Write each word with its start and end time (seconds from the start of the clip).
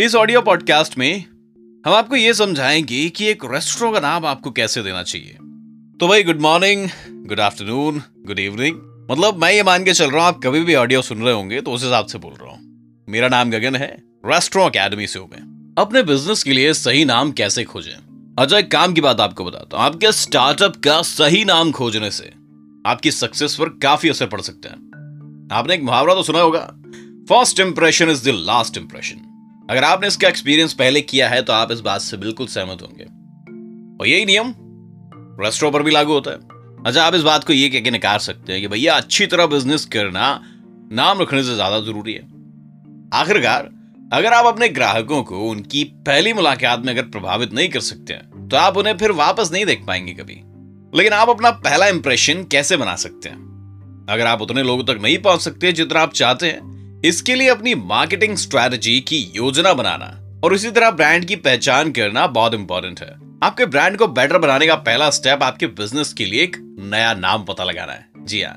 इस 0.00 0.14
audio 0.14 0.40
podcast 0.40 0.98
में 0.98 1.24
हम 1.86 1.94
आपको 1.94 2.16
यह 2.16 2.32
समझाएँगे 2.32 3.08
कि 3.08 3.26
एक 3.26 3.44
रेस्टोरेंट 3.44 3.94
का 3.94 4.00
नाम 4.00 4.26
आपको 4.26 4.50
कैसे 4.50 4.82
देना 4.82 5.02
चाहिए। 5.02 5.32
तो 6.00 6.08
भाई 6.08 6.22
good 6.22 6.40
morning 6.40 6.88
good 7.28 7.40
afternoon 7.40 8.02
good 8.26 8.38
evening 8.38 8.76
मतलब 9.10 9.42
मैं 9.42 9.52
ये 9.52 9.62
मान 9.62 9.84
के 9.84 9.92
चल 9.92 10.10
रहा 10.10 10.20
हूँ, 10.20 10.28
आप 10.28 10.40
कभी 10.44 10.60
भी 10.60 10.74
ऑडियो 10.74 11.02
सुन 11.02 11.22
रहे 11.22 11.34
होंगे 11.34 11.60
तो 11.60 11.72
उस 11.72 11.84
हिसाब 11.84 12.06
से 12.06 12.18
बोल 12.18 12.32
रहा 12.32 12.50
हूँ। 12.50 13.04
मेरा 13.08 13.28
नाम 13.28 13.50
गगन 13.50 13.76
है, 13.76 14.02
रेस्टोरेंट 14.26 14.76
अकेडमी 14.76 15.06
से 15.06 15.18
हूँ 15.18 15.28
मैं। 15.28 15.74
अपने 15.78 16.02
बिज़नेस 16.02 16.42
के 16.42 16.52
लिए 16.52 16.74
सही 16.74 17.04
नाम 17.04 17.32
कैसे 17.32 17.64
खोजें? 17.64 17.94
अच्छा 18.38 18.58
एक 18.58 18.70
काम 18.70 18.92
की 18.92 19.00
बात 19.00 19.20
आपको 19.20 19.44
बताता 19.44 19.76
हूँ। 19.76 19.84
आपके 19.84 20.12
स्टार्टअप 20.12 20.76
का 20.76 21.02
सही 21.02 21.44
नाम 21.44 21.72
खोजने 21.72 22.10
से 22.10 22.32
आपकी 22.86 23.10
सक्सेस 23.10 23.54
पर 23.54 23.68
काफ़ी 23.68 24.08
असर 24.08 24.26
पड़ 24.26 24.40
सकता 24.40 24.68
है। 24.68 24.76
आपने 25.58 25.74
एक 25.74 25.82
मुहावरा 25.82 26.14
तो 26.14 26.22
सुना 26.22 26.40
होगा 26.40 26.68
first 27.28 27.60
impression 27.60 28.10
is 28.10 28.24
the 28.24 28.28
last 28.28 28.78
impression 28.78 29.26
अगर 29.70 29.84
आपने 29.84 30.06
इसका 30.06 30.28
एक्सपीरियंस 30.28 30.72
पहले 30.74 31.00
किया 31.02 31.28
है 31.28 31.42
तो 31.42 31.52
आप 31.52 31.72
इस 31.72 31.80
बात 31.80 32.00
से 32.00 32.16
बिल्कुल 32.16 32.46
सहमत 32.46 32.82
होंगे। 32.82 33.04
और 34.00 34.08
यही 34.08 34.24
नियम 34.24 34.54
रेस्टोरेंट 35.40 35.74
पर 35.74 35.82
भी 35.82 35.90
लागू 35.90 36.12
होता 36.12 36.30
है। 36.30 36.36
अच्छा 36.86 37.02
आप 37.02 37.14
इस 37.14 37.22
बात 37.22 37.44
को 37.44 37.52
ये 37.52 37.68
कह 37.68 37.80
के 37.80 37.90
नकार 37.90 38.18
सकते 38.18 38.52
हैं 38.52 38.60
कि 38.62 38.68
भैया, 38.68 38.94
अच्छी 38.94 39.26
तरह 39.26 39.46
बिज़नेस 39.46 39.84
करना 39.84 40.40
नाम 40.92 41.20
रखने 41.20 41.42
से 41.42 41.54
ज़्यादा 41.54 41.80
ज़रूरी 41.80 42.12
है। 42.12 42.22
आखिरकार, 43.14 43.70
अगर 44.12 44.32
आप 44.32 44.46
अपने 44.46 44.68
ग्राहकों 44.70 45.22
को 45.22 45.48
उनकी 45.50 45.84
पहली 46.06 46.32
मुलाकात 46.32 46.80
में 46.80 46.92
अगर 46.92 47.08
प्रभावित 47.10 47.52
नहीं 47.52 47.68
कर 47.68 47.80
सकते 47.82 48.12
हैं 48.12 48.48
तो 48.48 48.56
आप 48.56 48.76
उन्हें 48.76 48.96
फिर 48.98 49.12
वापस 49.14 49.50
नहीं 49.52 49.64
देख 49.66 49.84
पाएँगे 49.86 50.12
कभी। 50.14 50.40
लेकिन 50.92 51.12
आप 51.12 51.28
अपना 51.28 51.50
पहला 51.60 51.86
इंप्रेशन 51.88 52.42
कैसे 52.44 52.76
बना 52.76 52.96
सकते 52.96 53.28
हैं? 53.28 53.36
अगर 54.10 54.26
आप 54.26 54.42
उतने 54.42 54.62
लोगों 54.62 54.84
तक 54.84 54.98
नहीं 55.02 55.18
पहुँच 55.20 55.40
सकते 55.40 55.72
जितना 55.72 56.00
आप 56.00 56.12
चाहते 56.14 56.46
हैं 56.46 56.68
इसके 57.04 57.34
लिए 57.34 57.48
अपनी 57.48 57.74
मार्केटिंग 57.74 58.36
स्ट्रेटजी 58.36 58.98
की 59.00 59.18
योजना 59.36 59.72
बनाना 59.72 60.06
और 60.44 60.54
इसी 60.54 60.70
तरह 60.70 60.90
ब्रांड 60.90 61.24
की 61.24 61.36
पहचान 61.36 61.92
करना 61.92 62.26
बहुत 62.26 62.54
इंपॉर्टेंट 62.54 63.00
है। 63.00 63.08
आपके 63.42 63.66
ब्रांड 63.66 63.96
को 63.96 64.06
बेटर 64.06 64.38
बनाने 64.38 64.66
का 64.66 64.74
पहला 64.74 65.10
स्टेप 65.10 65.42
आपके 65.42 65.66
बिज़नेस 65.66 66.12
के 66.12 66.24
लिए 66.24 66.42
एक 66.42 66.56
नया 66.80 67.14
नाम 67.14 67.44
पता 67.44 67.64
लगाना 67.64 67.92
है। 67.92 68.08
जी 68.18 68.42
हाँ 68.42 68.54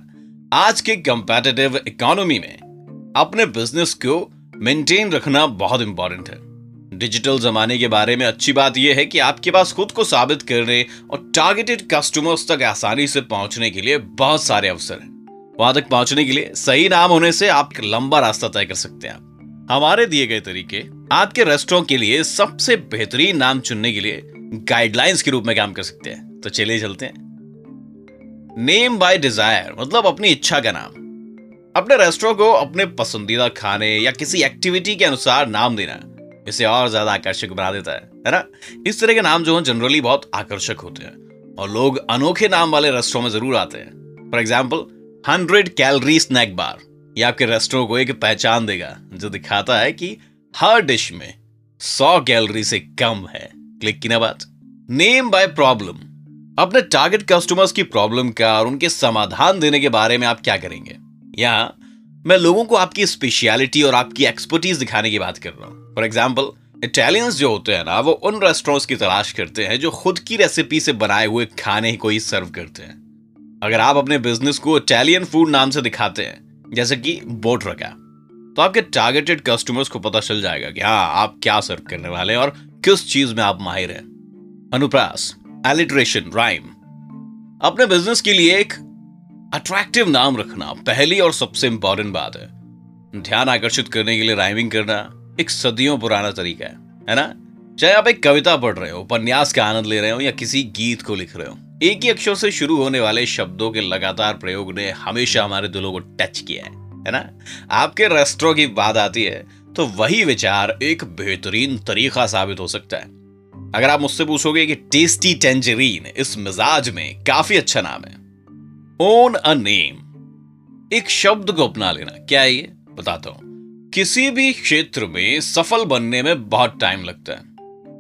आज 0.54 0.82
के 0.82 0.96
कंपेटिटिव 0.96 1.80
इकोनॉमी 1.88 2.40
में 2.40 3.14
अपने 3.18 3.46
बिज़नेस 3.46 3.94
को 3.94 4.32
मेंटेन 4.56 5.12
रखना 5.12 5.46
बहुत 5.46 5.82
इंपॉर्टेंट 5.82 6.30
है। 6.30 6.38
डिजिटल 7.00 7.40
जमाने 7.40 7.78
के 7.78 7.88
बारे 7.88 8.16
में 8.16 8.26
अच्छी 8.26 8.54
बात 8.54 8.78
यह 8.78 8.96
है 8.96 9.06
कि 9.06 9.20
आपके 9.20 9.52
पास 9.52 9.72
खुद 9.72 9.92
को 9.92 10.04
साबित 10.04 10.42
करने 10.42 10.86
और 11.12 11.32
टारगेटेड 11.36 11.88
कस्टमर्स 11.94 12.48
तक 12.52 12.64
आसानी 12.64 13.08
से 13.08 13.22
पहुँचने 13.22 13.70
के 13.70 13.82
लिए 13.82 13.98
बहुत 13.98 14.44
सारे 14.44 14.68
अवसर 14.68 15.00
हैं। 15.02 15.23
वहाँ 15.54 15.74
तक 15.74 15.88
पहुँचने 15.90 16.24
के 16.26 16.32
लिए 16.32 16.52
सही 16.56 16.88
नाम 16.90 17.12
होने 17.12 17.32
से 17.32 17.48
आप 17.50 17.70
लंबा 17.84 18.20
रास्ता 18.20 18.48
तय 18.50 18.66
कर 18.66 18.76
सकते 18.76 19.08
हैं 19.08 19.16
हमारे 19.70 20.06
दिए 20.06 20.28
गए 20.28 20.40
तरीके 20.42 20.84
आपके 21.12 21.44
रेस्टोरेंट 21.44 21.88
के 21.88 21.98
लिए 21.98 22.24
सबसे 22.24 22.76
बेहतरीन 22.92 23.38
नाम 23.38 23.60
चुनने 23.62 23.92
के 23.94 24.00
लिए 24.00 24.22
गाइडलाइंस 24.70 25.22
के 25.22 25.32
रूप 25.32 25.46
में 25.46 25.56
काम 25.56 25.74
कर 25.74 25.84
सकते 25.84 26.10
हैं। 26.10 26.40
तो 26.42 26.50
चलिए 26.50 26.80
चलते 26.80 27.06
हैं। 27.06 27.14
नेम 28.60 28.98
बाय 29.00 29.18
डिज़ायर 29.18 29.76
मतलब 29.80 30.06
अपनी 30.08 30.28
इच्छा 30.30 30.60
का 30.60 30.72
नाम। 30.72 31.02
अपने 31.76 31.96
रेस्टोरेंट 31.98 32.38
को 32.38 32.52
अपने 32.52 32.86
पसंदीदा 32.96 33.48
खाने 33.58 33.88
या 33.98 34.12
किसी 34.14 34.42
एक्टिविटी 34.44 34.96
के 34.96 35.06
अनुसार 35.06 35.48
नाम 35.50 35.76
देना 35.76 36.00
इसे 36.48 36.66
और 36.66 36.90
ज़्यादा 36.90 37.14
आकर्षक 37.14 37.52
बना 37.52 37.72
देता 37.72 37.92
है 37.92 38.10
है 38.28 38.32
ना? 38.32 38.44
इस 38.88 39.00
तरह 39.02 39.14
के 39.14 39.22
नाम 39.22 39.44
जो 39.44 39.56
हैं 39.56 39.64
जनरली 39.64 40.02
बहुत 40.02 40.30
आकर्षक 40.36 40.80
होते 40.80 41.04
हैं। 41.04 41.56
और 41.60 41.70
लोग 41.70 41.98
अनोखे 42.10 42.48
नाम 42.48 42.72
वाले 42.72 42.92
रेस्टोरेंट 42.92 43.24
में 43.24 43.40
ज़रूर 43.40 43.56
आते 43.56 43.78
हैं। 43.78 44.30
For 44.32 44.40
example 44.40 44.86
hundred 45.24 45.70
calorie 45.70 46.20
snack 46.20 46.56
bar. 46.56 46.80
ये 47.18 47.24
आपके 47.24 47.46
रेस्टोरेंट 47.46 47.88
को 47.90 47.98
एक 47.98 48.12
पहचान 48.22 48.66
देगा, 48.66 48.96
जो 49.14 49.30
दिखाता 49.30 49.78
है 49.80 49.92
कि 49.92 50.18
हर 50.54 50.82
डिश 50.82 51.12
में 51.12 51.34
सौ 51.82 52.20
कैलोरी 52.20 52.64
से 52.64 52.80
कम 52.80 53.26
है। 53.34 53.50
क्लिक 53.54 54.00
की 54.02 54.10
ना 54.10 54.18
बात। 54.20 54.44
Name 54.92 55.30
by 55.30 55.48
problem. 55.50 56.00
अपने 56.60 56.82
टारगेट 56.82 57.24
कस्टमर्स 57.32 57.72
की 57.72 57.84
प्रॉब्लम 57.84 58.30
का 58.30 58.52
और 58.60 58.68
उनके 58.68 58.90
समाधान 58.90 59.60
देने 59.60 59.80
के 59.80 59.90
बारे 59.90 60.18
में 60.18 60.26
आप 60.28 60.42
क्या 60.42 60.58
करेंगे? 60.58 60.98
यहाँ 61.42 61.78
मैं 62.26 62.38
लोगों 62.38 62.66
को 62.66 62.76
आपकी 62.76 63.06
स्पेशलिटी 63.06 63.84
और 63.84 63.96
आपकी 63.96 64.26
एक्सपर्टीज 64.26 64.78
दिखाने 64.78 65.12
की 65.12 65.20
बात 65.20 65.38
कर 65.38 65.50
रहा 65.50 65.70
हूँ। 65.70 65.94
फॉर 65.96 66.06
एग्ज़ाम्पल 66.06 66.52
इटालियंस 66.84 67.36
जो 67.36 67.50
होते 67.50 67.76
हैं 67.76 67.86
ना, 67.86 68.00
वो 68.00 68.12
उन 68.12 68.42
रेस्टोरेंट्स 68.44 68.86
की 68.86 68.96
तलाश 68.96 69.32
करते 69.32 69.66
हैं 69.66 69.80
जो 69.80 69.92
खुद 69.92 70.20
की 70.20 70.38
रेसिपी 70.38 70.80
से 70.80 70.94
बनाए 70.94 71.26
हुए 71.26 71.46
खाने 71.60 71.96
को 71.96 72.10
ही 72.10 72.20
सर्व 72.20 72.50
करते 72.50 72.84
हैं। 72.84 73.02
अगर 73.64 73.80
आप 73.80 73.98
अपने 73.98 74.18
बिज़नेस 74.18 74.58
को 74.60 74.78
इटालियन 74.78 75.26
फ़ूड 75.26 75.50
नाम 75.50 75.70
से 75.70 75.82
दिखाते 75.82 76.24
हैं, 76.24 76.72
जैसे 76.74 76.96
कि 76.98 77.22
बोट 77.26 77.66
रखा 77.68 77.88
तो 78.56 78.62
आपके 78.62 78.82
टारगेटेड 78.82 79.42
कस्टमर्स 79.42 79.90
को 79.90 80.00
पता 80.00 80.20
चल 80.20 80.42
जाएगा 80.42 80.70
कि 80.70 80.82
हाँ 80.82 81.08
आप 81.22 81.36
क्या 81.44 81.60
सर्व 81.60 81.82
करने 81.90 82.10
वाले 82.10 82.34
हैं 82.34 82.40
और 82.40 82.50
किस 82.86 83.08
चीज़ 83.10 83.34
में 83.36 83.44
आप 83.44 83.62
माहिर 83.62 83.92
हैं। 83.92 84.70
अनुप्रास 84.74 85.36
एलिट्रेशन 85.68 86.32
राइम 86.36 86.64
अपने 87.62 87.86
बिज़नेस 87.86 88.22
के 88.22 88.34
लिए 88.34 88.58
एक 88.58 88.74
अट्रैक्टिव 89.54 90.10
नाम 90.10 90.38
रखना 90.38 90.74
पहली 90.74 91.20
और 91.20 91.34
सबसे 91.34 91.68
इंपॉर्टेंट 91.68 92.14
बात 92.14 92.38
है। 92.38 92.48
ध्यान 93.22 93.50
आकर्षित 93.50 93.88
करने 93.88 94.18
के 94.18 94.24
लिए 94.24 94.36
राइमिंग 94.36 94.72
करना 94.72 95.00
एक 95.40 95.50
सदियों 95.50 95.98
पुराना 95.98 96.32
तरीका 96.32 96.66
है 96.66 96.78
है 97.10 97.16
ना? 97.16 97.34
चाहे 97.80 97.94
आप 97.94 98.08
एक 98.08 98.24
कविता 98.24 98.58
पढ़ 98.58 98.78
रहे 98.78 98.92
हो, 98.92 99.02
उपन्यास 99.02 99.54
का 99.54 99.66
आनंद 99.66 99.86
ले 99.86 100.02
रहे 100.02 100.12
हो 100.12 100.22
या 100.22 100.32
किसी 100.32 100.64
गीत 100.64 101.02
को 101.02 101.16
लिख 101.16 101.36
रहे 101.36 101.48
हो 101.48 101.58
एक 101.84 102.04
ही 102.04 102.10
अक्षर 102.10 102.36
से 102.36 102.52
शुरू 102.52 102.76
होने 102.78 103.00
वाले 103.00 103.26
शब्दों 103.26 103.70
के 103.72 103.82
लगातार 103.82 104.34
प्रयोग 104.34 104.74
ने 104.74 104.90
हमेशा 104.92 105.44
हमारे 105.44 105.68
दिलों 105.68 105.92
को 105.92 106.00
टच 106.00 106.40
किया 106.40 106.66
है 106.66 106.72
है 106.98 107.12
ना? 107.12 107.30
आपके 107.72 108.08
रेस्टोरों 108.08 108.54
की 108.54 108.68
बात 108.68 108.98
आती 108.98 109.24
है 109.24 109.46
तो 109.76 109.86
वही 109.86 110.24
विचार 110.24 110.78
एक 110.84 111.04
बेहतरीन 111.04 111.78
तरीका 111.78 112.26
साबित 112.26 112.60
हो 112.60 112.68
सकता 112.68 112.98
है। 112.98 113.04
अगर 113.76 113.90
आप 113.90 114.02
मुझसे 114.02 114.26
पूछोगे 114.26 114.66
कि 114.66 114.76
टेस्टी 114.76 115.34
टेंजरीन 115.36 116.06
इस 116.18 116.38
मिजाज 116.38 116.90
में 116.90 117.24
काफ़ी 117.24 117.58
अच्छा 117.58 117.82
नाम 117.82 118.06
है 118.06 118.16
ओन 119.02 119.34
अ 119.34 119.54
नेम 119.54 120.00
एक 120.94 121.10
शब्द 121.10 121.52
को 121.52 121.68
अपना 121.68 121.92
लेना, 121.92 122.12
क्या 122.12 122.44
ये? 122.44 122.72
बताता 122.94 123.30
हूँ। 123.30 123.90
किसी 123.94 124.30
भी 124.32 124.52
क्षेत्र 124.54 125.06
में 125.06 125.40
सफल 125.42 125.86
बनने 125.86 126.24
में 126.24 126.50
बहुत 126.50 126.78
टाइम 126.82 127.04
लगता 127.04 127.34
है 127.34 127.40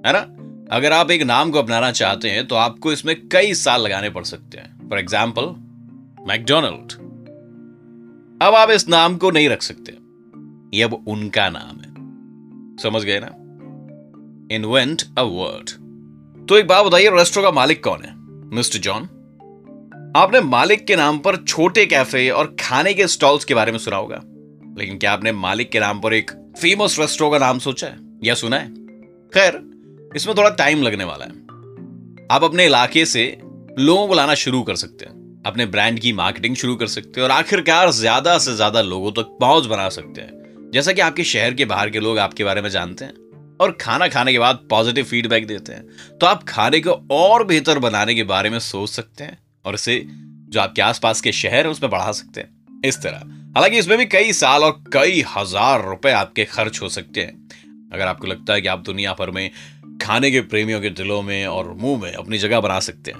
है 0.05 0.13
ना? 0.13 0.42
अगर 0.73 0.93
आप 0.93 1.11
एक 1.11 1.21
नाम 1.21 1.49
को 1.51 1.59
अपनाना 1.59 1.91
चाहते 1.91 2.29
हैं 2.29 2.45
तो 2.47 2.55
आपको 2.55 2.91
इसमें 2.91 3.15
कई 3.29 3.53
साल 3.53 3.81
लगाने 3.81 4.09
पड़ 4.09 4.23
सकते 4.23 4.57
हैं। 4.57 4.89
फॉर 4.89 4.99
एग्ज़ाम्पल 4.99 5.45
मैकडोनल्ड 6.27 6.93
अब 8.41 8.55
आप 8.55 8.69
इस 8.69 8.87
नाम 8.89 9.17
को 9.17 9.31
नहीं 9.31 9.49
रख 9.49 9.61
सकते। 9.61 9.91
ये 10.77 10.83
अब 10.83 10.93
उनका 11.07 11.47
नाम 11.49 11.75
है। 11.77 12.77
समझ 12.83 13.03
गए 13.03 13.19
ना? 13.19 13.27
इन्वेंट 14.55 15.01
अ 15.17 15.21
वर्ड 15.21 15.69
तो 16.47 16.57
एक 16.57 16.67
बात 16.67 16.85
बताइए, 16.85 17.09
रेस्टोरेंट 17.09 17.47
का 17.47 17.55
मालिक 17.55 17.83
कौन 17.83 18.03
है? 18.03 18.13
Mister 18.55 18.79
John? 18.79 19.03
आपने 20.17 20.41
मालिक 20.41 20.85
के 20.85 20.95
नाम 20.95 21.17
पर 21.17 21.35
छोटे 21.37 21.85
कैफ़े 21.85 22.29
और 22.29 22.55
खाने 22.59 22.93
के 22.93 23.07
स्टॉल्स 23.07 23.45
के 23.45 23.53
बारे 23.53 23.71
में 23.71 23.79
सुना 23.79 23.97
होगा। 23.97 24.21
लेकिन 24.77 24.97
क्या 24.97 25.11
आपने 25.11 25.31
मालिक 25.31 25.69
के 25.71 25.79
नाम 25.79 25.99
पर 25.99 26.13
एक 26.13 26.31
फ़ेमस 26.61 26.99
रेस्टोरेंट 26.99 27.33
का 27.33 27.45
नाम 27.45 27.59
सोचा 27.59 27.87
है? 27.87 27.97
या 28.23 28.33
सुना 28.33 28.57
है? 28.57 28.67
खैर 29.33 29.61
इसमें 30.15 30.35
थोड़ा 30.37 30.49
टाइम 30.49 30.81
लगने 30.83 31.03
वाला 31.03 31.25
है। 31.25 31.31
आप 32.31 32.43
अपने 32.43 32.65
इलाके 32.65 33.05
से 33.05 33.25
लोगों 33.79 34.07
को 34.07 34.13
लाना 34.13 34.33
शुरू 34.35 34.61
कर 34.63 34.75
सकते 34.75 35.05
हैं। 35.05 35.41
अपने 35.45 35.65
ब्रांड 35.65 35.99
की 35.99 36.13
मार्केटिंग 36.13 36.55
शुरू 36.55 36.75
कर 36.75 36.87
सकते 36.87 37.19
हैं 37.19 37.23
और 37.23 37.31
आखिरकार 37.31 37.91
ज़्यादा 37.91 38.37
से 38.37 38.55
ज़्यादा 38.55 38.81
लोगों 38.81 39.11
तक 39.11 39.21
तो 39.21 39.37
पहुँच 39.41 39.65
बना 39.65 39.87
सकते 39.89 40.21
हैं। 40.21 40.71
जैसा 40.73 40.93
कि 40.93 41.01
आपके 41.01 41.23
शहर 41.23 41.53
के 41.53 41.65
बाहर 41.65 41.89
के 41.89 41.99
लोग 41.99 42.19
आपके 42.19 42.43
बारे 42.43 42.61
में 42.61 42.69
जानते 42.69 43.05
हैं 43.05 43.57
और 43.61 43.71
खाना 43.81 44.07
खाने 44.07 44.31
के 44.31 44.39
बाद 44.39 44.59
पॉजिटिव 44.69 45.05
फीडबैक 45.05 45.47
देते 45.47 45.73
हैं। 45.73 46.17
तो 46.17 46.25
आप 46.25 46.43
खाने 46.43 46.79
को 46.79 46.91
और 47.11 47.43
बेहतर 47.43 47.79
बनाने 47.79 48.15
के 48.15 48.23
बारे 48.23 48.49
में 48.49 48.59
सोच 48.61 48.89
सकते 48.89 49.23
हैं 49.23 49.37
और 49.65 49.73
इसे 49.73 50.01
जो 50.07 50.59
आपके 50.59 50.81
आसपास 50.81 51.21
के 51.21 51.31
शहर 51.31 51.65
है 51.65 51.71
उसमें 51.71 51.89
बढ़ा 51.91 52.11
सकते 52.11 52.41
हैं। 52.41 52.81
इस 52.85 53.01
तरह। 53.01 53.21
हालाँकि 53.55 53.77
इसमें 53.77 53.97
भी 53.97 54.05
कई 54.05 54.33
साल 54.33 54.63
और 54.63 54.83
कई 54.93 55.23
हज़ार 55.29 55.85
रुपए 55.85 56.11
आपके 56.11 56.45
खर्च 56.45 56.81
हो 56.81 56.89
सकते 56.89 57.21
हैं। 57.21 57.89
अगर 57.93 58.07
आपको 58.07 58.27
लगता 58.27 58.53
है 58.53 58.61
कि 58.61 58.67
आप 58.67 58.79
दुनिया 58.79 59.13
भर 59.13 59.31
में 59.31 59.49
खाने 60.03 60.31
के 60.31 60.41
प्रेमियों 60.43 60.81
के 60.81 60.89
दिलों 60.91 61.21
में 61.21 61.45
और 61.47 61.73
मुँह 61.73 62.01
में 62.01 62.11
अपनी 62.13 62.37
जगह 62.37 62.59
बना 62.61 62.79
सकते 62.81 63.11
हैं। 63.11 63.19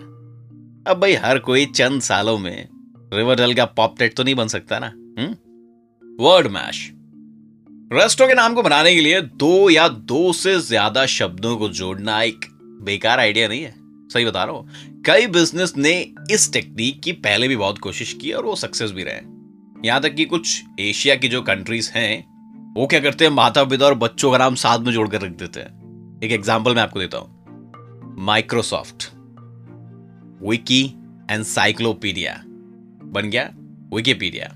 अब 0.87 0.99
भाई, 1.01 1.13
हर 1.15 1.39
कोई 1.39 1.65
चंद 1.67 2.01
सालों 2.01 2.37
में 2.37 2.67
रिवरडल 3.13 3.53
का 3.53 3.65
पॉपटेट 3.67 4.15
तो 4.15 4.23
नहीं 4.23 4.35
बन 4.35 4.47
सकता 4.47 4.79
ना 4.79 4.93
वर्ड 6.03 6.47
मैश 6.47 6.89
रेस्टो 7.93 8.27
के 8.27 8.33
नाम 8.33 8.53
को 8.53 8.61
बनाने 8.63 8.93
के 8.95 9.01
लिए 9.01 9.21
दो 9.21 9.69
या 9.69 9.87
दो 9.87 10.31
से 10.33 10.59
ज़्यादा 10.61 11.05
शब्दों 11.07 11.55
को 11.57 11.69
जोड़ना 11.71 12.21
एक 12.23 12.45
बेकार 12.83 13.19
आइडिया 13.19 13.47
नहीं 13.47 13.61
है, 13.61 13.73
सही 14.09 14.25
बता 14.25 14.43
रहा 14.43 14.55
हूँ। 14.55 15.01
कई 15.05 15.27
बिज़नेस 15.27 15.73
ने 15.77 15.93
इस 16.31 16.51
टेक्निक 16.53 17.01
की 17.01 17.11
पहले 17.21 17.47
भी 17.47 17.55
बहुत 17.55 17.77
कोशिश 17.77 18.13
की 18.13 18.31
और 18.31 18.45
वो 18.45 18.55
सक्सेस 18.55 18.91
भी 18.91 19.03
रहे। 19.03 19.21
यहाँ 19.87 20.01
तक 20.01 20.15
कि 20.15 20.25
कुछ 20.25 20.63
एशिया 20.79 21.15
की 21.15 21.27
जो 21.27 21.41
कंट्रीज़ 21.43 21.91
हैं, 21.91 22.73
वो 22.75 22.87
क्या 22.87 22.99
करते 22.99 23.25
हैं 23.25 23.31
माता 23.31 23.63
पिता 23.63 23.85
और 23.85 23.93
बच्चों 23.97 24.31
का 24.31 24.37
नाम 24.37 24.55
साथ 24.55 24.79
में 24.79 24.91
जोड़कर 24.93 25.21
रख 25.21 25.31
देते 25.31 25.59
हैं। 25.59 25.82
एक 26.23 26.31
एग्ज़ाम्पल 26.31 26.75
मैं 26.75 26.81
आपको 26.81 26.99
देता 26.99 27.17
हूँ। 27.17 28.15
माइक्रोसॉफ्ट 28.17 29.09
विकी 30.43 30.83
एनसाइक्लोपीडिया 31.31 32.33
बन 33.13 33.29
गया 33.29 33.43
विकीपीडिया 33.93 34.47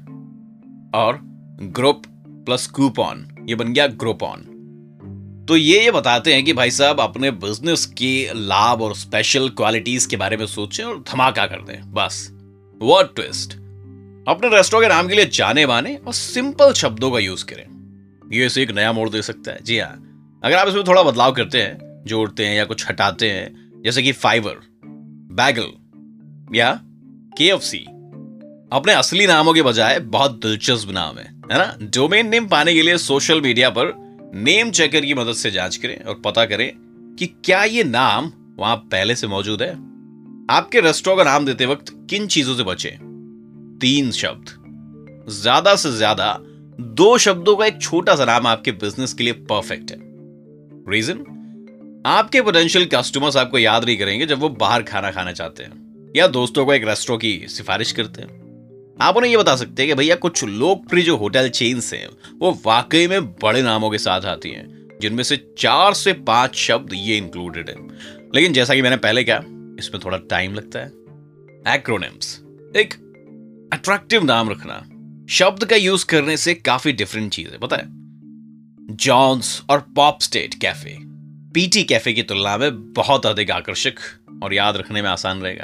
और 0.95 1.19
ग्रुप 1.73 2.03
प्लस 2.45 2.67
कूपॉन 2.67 3.27
ये 3.49 3.55
बन 3.55 3.73
गया 3.73 3.87
ग्रोपॉन 3.95 4.45
तो 5.49 5.57
ये 5.57 5.83
ये 5.83 5.91
बताते 5.91 6.33
हैं 6.33 6.45
कि 6.45 6.53
भाई 6.53 6.71
साहब, 6.71 6.99
अपने 6.99 7.31
बिज़नेस 7.33 7.85
के 7.97 8.33
लाभ 8.35 8.81
और 8.81 8.95
स्पेशल 8.95 9.49
क्वालिटीज 9.49 10.05
के 10.05 10.17
बारे 10.17 10.37
में 10.37 10.45
सोचें 10.47 10.83
और 10.83 11.03
धमाका 11.11 11.45
कर 11.45 11.61
दें, 11.63 11.93
बस। 11.93 12.27
वर्ड 12.81 13.15
ट्विस्ट 13.15 13.53
अपने 14.27 14.55
रेस्टोरेंट 14.55 14.91
के 14.91 14.95
नाम 14.95 15.07
के 15.07 15.15
लिए 15.15 15.25
जाने 15.33 15.65
माने 15.65 15.95
और 15.97 16.13
सिंपल 16.15 16.73
शब्दों 16.75 17.11
का 17.11 17.19
यूज़ 17.19 17.45
करें। 17.45 17.65
ये 18.31 18.45
इसे 18.45 18.63
एक 18.63 18.71
नया 18.71 18.91
मोड़ 18.93 19.09
दे 19.09 19.21
सकता 19.23 19.51
है। 19.51 19.63
जी 19.63 19.79
हाँ 19.79 20.03
अगर 20.43 20.55
आप 20.55 20.67
इसमें 20.67 20.83
थोड़ा 20.83 21.03
बदलाव 21.03 21.31
करते 21.31 21.61
हैं, 21.61 22.03
जोड़ते 22.07 22.45
हैं 22.45 22.55
या 22.55 22.65
कुछ 22.65 22.89
हटाते 22.89 23.29
हैं, 23.31 23.81
जैसे 23.83 24.03
कि 24.03 24.11
फाइबर, 24.11 24.55
बैगल 25.33 26.55
या 26.55 26.71
के 27.37 27.49
अपने 28.71 28.93
असली 28.93 29.27
नामों 29.27 29.53
के 29.53 29.61
बजाय 29.61 29.99
बहुत 29.99 30.31
दिलचस्प 30.41 30.89
नाम 30.91 31.17
है 31.17 31.25
है 31.51 31.57
ना? 31.57 31.77
डोमेन 31.83 32.29
नेम 32.29 32.47
पाने 32.47 32.73
के 32.73 32.81
लिए 32.81 32.97
सोशल 32.97 33.41
मीडिया 33.41 33.69
पर 33.69 33.93
नेम 34.35 34.71
चेकर 34.71 35.05
की 35.05 35.13
मदद 35.13 35.33
से 35.33 35.51
जाँच 35.51 35.75
करें 35.75 35.97
और 35.99 36.21
पता 36.25 36.45
करें 36.45 36.69
कि 37.19 37.25
क्या 37.45 37.63
ये 37.63 37.83
नाम 37.83 38.31
वहाँ 38.59 38.75
पहले 38.91 39.15
से 39.15 39.27
मौजूद 39.27 39.61
है। 39.61 39.71
आपके 40.49 40.81
रेस्टोरेंट 40.81 41.19
का 41.19 41.31
नाम 41.31 41.45
देते 41.45 41.65
वक्त 41.65 41.93
किन 42.09 42.27
चीज़ों 42.27 42.55
से 42.55 42.63
बचे? 42.63 42.89
तीन 43.81 44.11
शब्द। 44.11 45.25
ज़्यादा 45.31 45.75
से 45.75 45.91
ज़्यादा 45.91 46.35
दो 46.79 47.17
शब्दों 47.17 47.55
का 47.55 47.65
एक 47.65 47.81
छोटा 47.81 48.15
सा 48.15 48.25
नाम 48.25 48.47
आपके 48.47 48.71
बिज़नेस 48.73 49.13
के 49.13 49.23
लिए 49.23 49.33
परफेक्ट 49.33 49.91
है। 49.91 49.97
रीजन 50.89 52.03
आपके 52.05 52.41
पोटेंशियल 52.41 52.85
कस्टमर्स 52.85 53.37
आपको 53.37 53.57
याद 53.57 53.85
नहीं 53.85 53.97
करेंगे 53.97 54.25
जब 54.25 54.39
वो 54.39 54.49
बाहर 54.49 54.83
खाना 54.83 55.11
खाना 55.11 55.31
चाहते 55.31 55.63
हैं, 55.63 55.87
या 56.15 56.27
दोस्तों 56.27 56.65
को 56.65 56.73
एक 56.73 56.87
रेस्टोरेंट 56.87 57.21
की 57.21 57.47
सिफारिश 57.47 57.91
करते 57.91 58.21
हैं। 58.21 58.37
आप 59.01 59.17
उन्हें 59.17 59.31
यह 59.31 59.37
बता 59.37 59.55
सकते 59.55 59.83
हैं 59.83 59.91
कि 59.91 59.95
भैया 59.95 60.15
कुछ 60.15 60.43
लोकप्रिय 60.43 61.03
जो 61.03 61.17
होटल 61.17 61.49
चेन्स 61.49 61.93
हैं, 61.93 62.07
वो 62.39 62.61
वाकई 62.65 63.07
में 63.07 63.25
बड़े 63.25 63.61
नामों 63.61 63.89
के 63.89 63.97
साथ 63.97 64.21
आती 64.21 64.49
हैं, 64.49 64.87
जिनमें 65.01 65.23
से 65.23 65.53
चार 65.57 65.93
से 65.93 66.13
पाँच 66.13 66.55
शब्द 66.55 66.89
ये 66.93 67.17
इंक्लूडेड 67.17 67.69
है। 67.69 67.75
लेकिन 68.35 68.53
जैसा 68.53 68.75
कि 68.75 68.81
मैंने 68.81 68.97
पहले 68.97 69.23
कहा, 69.23 69.37
इसमें 69.79 70.01
थोड़ा 70.05 70.17
टाइम 70.17 70.53
लगता 70.53 70.79
है। 70.79 70.87
एक्रोनिम्स 71.75 72.41
एक 72.75 72.93
अट्रैक्टिव 73.73 74.23
नाम 74.23 74.49
रखना, 74.49 74.83
शब्द 75.29 75.65
का 75.65 75.75
यूज़ 75.75 76.05
करने 76.05 76.37
से 76.37 76.53
काफ़ी 76.53 76.91
डिफरेंट 76.91 77.31
चीज़ 77.31 77.47
है, 77.47 77.57
पता 77.57 77.75
है? 77.75 78.06
जॉन्स 78.91 79.63
और 79.69 79.79
pop 79.95 80.21
state 80.21 80.53
cafe 80.53 80.97
PT 81.53 81.83
cafe 81.83 82.13
की 82.13 82.23
तुलना 82.23 82.57
में 82.57 82.93
बहुत 82.93 83.25
अधिक 83.25 83.51
आकर्षक 83.51 83.93
और 84.43 84.53
याद 84.53 84.77
रखने 84.77 85.01
में 85.01 85.09
आसान 85.09 85.41
रहेगा। 85.41 85.63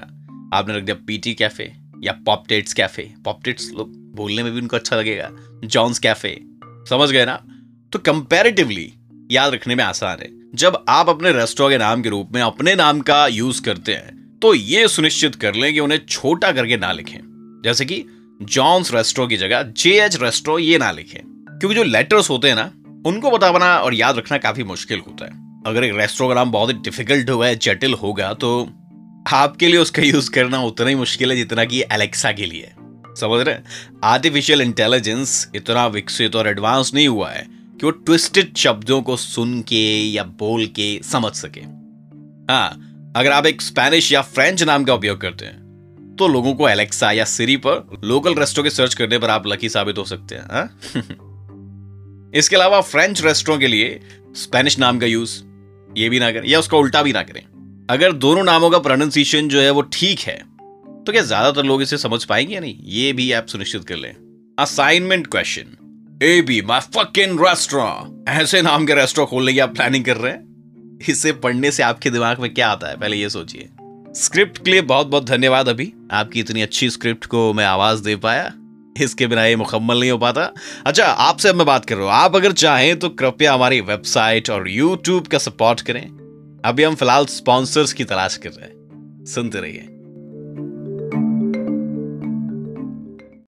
आपने 0.54 0.78
रख 0.78 0.84
दिया 0.84 1.04
पीटी 1.08 1.34
कैफ़े 1.34 1.74
या 2.04 2.12
पॉपटेट्स 2.26 2.74
कैफ़े 2.74 3.14
पॉपटेट्स 3.26 3.72
लोग 3.72 4.16
बोलने 4.16 4.44
में 4.44 4.52
भी 4.54 4.62
उनको 4.62 4.76
अच्छा 4.76 4.96
लगेगा। 4.96 5.32
जॉन्स 5.64 6.00
कैफ़े 6.00 6.42
समझ 6.66 7.10
गए 7.12 7.26
ना? 7.26 7.44
तो 7.92 8.00
कंपैरेटिवली 8.00 8.94
याद 9.32 9.54
रखने 9.54 9.76
में 9.76 9.84
आसान 9.84 10.18
है। 10.20 10.30
जब 10.56 10.86
आप 10.90 11.10
अपने 11.10 11.32
रेस्टोरेंट 11.32 11.80
के 11.80 11.86
नाम 11.86 12.02
के 12.02 12.10
रूप 12.10 12.32
में 12.34 12.42
अपने 12.42 12.76
नाम 12.76 13.02
का 13.02 13.28
यूज़ 13.28 13.62
करते 13.62 13.94
हैं 13.94 14.40
तो 14.42 14.54
ये 14.54 14.88
सुनिश्चित 14.88 15.36
कर 15.36 15.56
लें 15.56 15.74
कि 15.74 15.80
उन्हें 15.80 16.00
छोटा 16.10 16.52
करके 16.52 16.78
ना 16.78 16.92
लिखें। 16.92 17.62
जैसे 17.66 17.86
कि 17.86 18.06
जॉन्स 18.42 18.94
रेस्टोरेंट 18.94 19.30
की 19.30 19.38
जगह 19.38 19.64
जे 19.64 20.00
एच 20.02 20.22
रेस्टोरेंट 20.22 20.70
ये 20.70 20.78
ना 20.78 20.92
लिखें। 20.92 21.22
क्योंकि 21.60 21.76
जो 21.76 21.84
लेटर्स 21.84 22.30
होते 22.30 22.48
हैं 22.48 22.56
ना 22.56 22.72
उनको 23.08 23.32
बताना 23.32 23.78
और 23.78 23.94
याद 23.94 24.18
रखना 24.18 24.38
काफ़ी 24.38 24.64
मुश्किल 24.64 25.00
होता 25.00 25.26
है। 25.26 25.32
अगर 25.68 25.84
एक 25.84 25.94
नाम 26.22 26.52
बहुत 26.52 26.70
ही 26.70 26.74
डिफ़िकल्ट 26.74 27.30
होगा 27.30 27.54
जटिल 27.54 27.94
होगा 27.94 28.34
तो 28.34 28.70
आपके 29.34 29.68
लिए 29.68 29.78
उसका 29.78 30.02
यूज़ 30.02 30.32
करना 30.32 30.62
उतना 30.62 30.88
ही 30.88 30.96
मुश्किल 30.96 31.32
है 31.32 31.38
जितना 31.38 31.66
कि 31.66 31.84
एलेक्सा 31.92 32.32
के 32.32 32.46
लिए। 32.46 32.72
समझ 33.20 33.48
रहे 33.48 33.56
आर्टिफिशियल 34.04 34.62
इंटेलिजेंस 34.62 35.50
इतना 35.56 35.88
विकसित 35.88 36.36
और 36.36 36.48
एडवांस 36.48 36.92
नहीं 36.94 37.08
हुआ 37.08 37.30
है 37.32 37.48
कि 37.50 37.86
वो 37.86 37.92
ट्विस्टेड 37.92 38.58
शब्दों 38.58 39.02
को 39.02 39.18
सुन 39.18 39.62
के 39.62 40.12
या 40.12 40.24
बोल 40.24 40.66
के 40.66 41.02
समझ 41.04 41.32
सके। 41.32 41.62
हाँ 42.54 42.90
अगर 43.16 43.32
आप 43.32 43.46
एक 43.46 43.62
स्पेनिश 43.62 44.12
या 44.12 44.22
फ्रेंच 44.22 44.64
नाम 44.64 44.84
का 44.84 44.94
उपयोग 44.94 45.22
करते 45.22 45.46
हैं 45.46 45.64
तो 46.20 46.28
लोगों 46.28 46.56
को 46.56 46.70
एलेक्सा 46.70 47.12
या 47.12 47.26
सिरी 47.26 47.58
पर 47.58 48.02
लोकल 48.04 48.36
रेस्टोरेंट 48.36 48.72
के 48.72 48.78
सर्च 48.78 48.94
करने 48.94 49.18
पर 49.18 49.30
आप 49.30 49.48
लकी 49.48 49.70
साबित 49.70 49.98
हो 49.98 50.04
सकते 50.04 50.36
हैं 50.36 50.44
हाँ? 50.52 50.80
इसके 52.34 52.56
अलावा 52.56 52.80
फ्रेंच 52.82 53.24
रेस्टोरेंट 53.24 53.62
के 53.62 53.68
लिए 53.68 54.00
स्पेनिश 54.36 54.78
नाम 54.80 55.00
का 55.00 55.06
यूज़ 55.06 55.42
ये 55.92 56.10
भी 56.10 56.20
ना 56.20 56.32
करें, 56.32 56.48
या 56.48 56.60
उसका 56.60 56.78
उल्टा 56.78 57.02
भी 57.04 57.14
ना 57.14 57.22
करें। 57.24 57.42
अगर 57.90 58.12
दोनों 58.14 58.44
नामों 58.44 58.70
का 58.70 58.80
प्रोनाउंसिएशन 58.80 59.48
जो 59.50 59.62
है 59.62 59.70
वो 59.72 59.82
ठीक 59.94 60.20
है 60.20 60.38
तो 61.06 61.12
क्या 61.12 61.22
ज़्यादातर 61.24 61.64
लोग 61.64 61.82
इसे 61.82 61.98
समझ 61.98 62.24
पाएँगे 62.24 62.54
या 62.54 62.60
नहीं? 62.60 62.76
ये 62.82 63.12
भी 63.14 63.32
आप 63.32 63.48
सुनिश्चित 63.48 63.84
कर 63.86 63.96
लें। 63.96 64.16
Assignment 64.58 65.28
question 65.28 65.78
A 66.24 66.42
B 66.42 66.62
my 66.62 66.80
fucking 66.96 67.40
restaurant 67.40 68.30
ऐसे 68.32 68.62
नाम 68.62 68.86
के 68.86 68.96
रेस्टोरेंट 68.96 69.30
खोलने 69.30 69.54
की 69.54 69.60
आप 69.60 69.76
प्लानिंग 69.76 70.06
कर 70.06 70.18
रहे 70.18 70.32
हैं? 70.32 71.00
इसे 71.10 71.32
पढ़ने 71.34 71.72
से 71.72 71.84
आपके 71.84 72.10
दिमाग 72.10 72.40
में 72.40 72.54
क्या 72.54 72.68
आता 72.68 72.90
है? 72.90 72.98
पहले 72.98 73.18
ये 73.18 73.30
सोचिए। 73.30 73.70
स्क्रिप्ट 74.16 74.64
के 74.66 74.72
लिए 74.72 74.82
बहुत 74.84 75.08
बहुत 75.08 75.26
धन्यवाद 75.26 75.70
अभी। 75.70 75.92
आपकी 76.12 76.40
इतनी 76.40 76.62
अच्छी 76.62 76.90
स्क्रिप्ट 76.90 77.26
को 77.26 77.52
मैं 77.54 77.66
आवाज़ 77.66 78.04
दे 78.04 78.16
पाया। 78.18 78.52
इसके 79.02 79.28
बिना 79.28 79.46
ये 79.46 79.56
मुकम्मल 79.56 80.00
नहीं 80.00 80.12
हो 80.12 80.18
पाता। 80.18 80.54
अच्छा 80.86 81.06
आपसे 81.06 81.50
अब 81.50 81.56
मैं 81.56 81.66
बात 81.68 81.86
कर 81.86 81.96
रहा 81.96 82.04
हूँ। 82.04 82.14
आप 82.14 82.36
अगर 82.36 82.52
चाहें 82.52 83.00
तो 83.00 83.10
कृपया 83.10 83.54
हमारी 83.54 83.82
वेबसाइट 83.82 84.50
और 84.50 84.70
यूट्यूब 84.70 85.28
का 85.28 85.38
सपोर्ट 85.38 85.82
करें। 85.82 86.06
अभी 86.66 86.84
हम 86.84 86.96
फ़िलहाल 86.96 87.26
स्पॉन्सर्स 87.26 87.94
की 87.94 88.04
तलाश 88.04 88.38
कर 88.38 88.50
रहे 88.50 88.66
हैं। 88.66 89.26
सुनते 89.26 89.60
रहिए। 89.60 89.90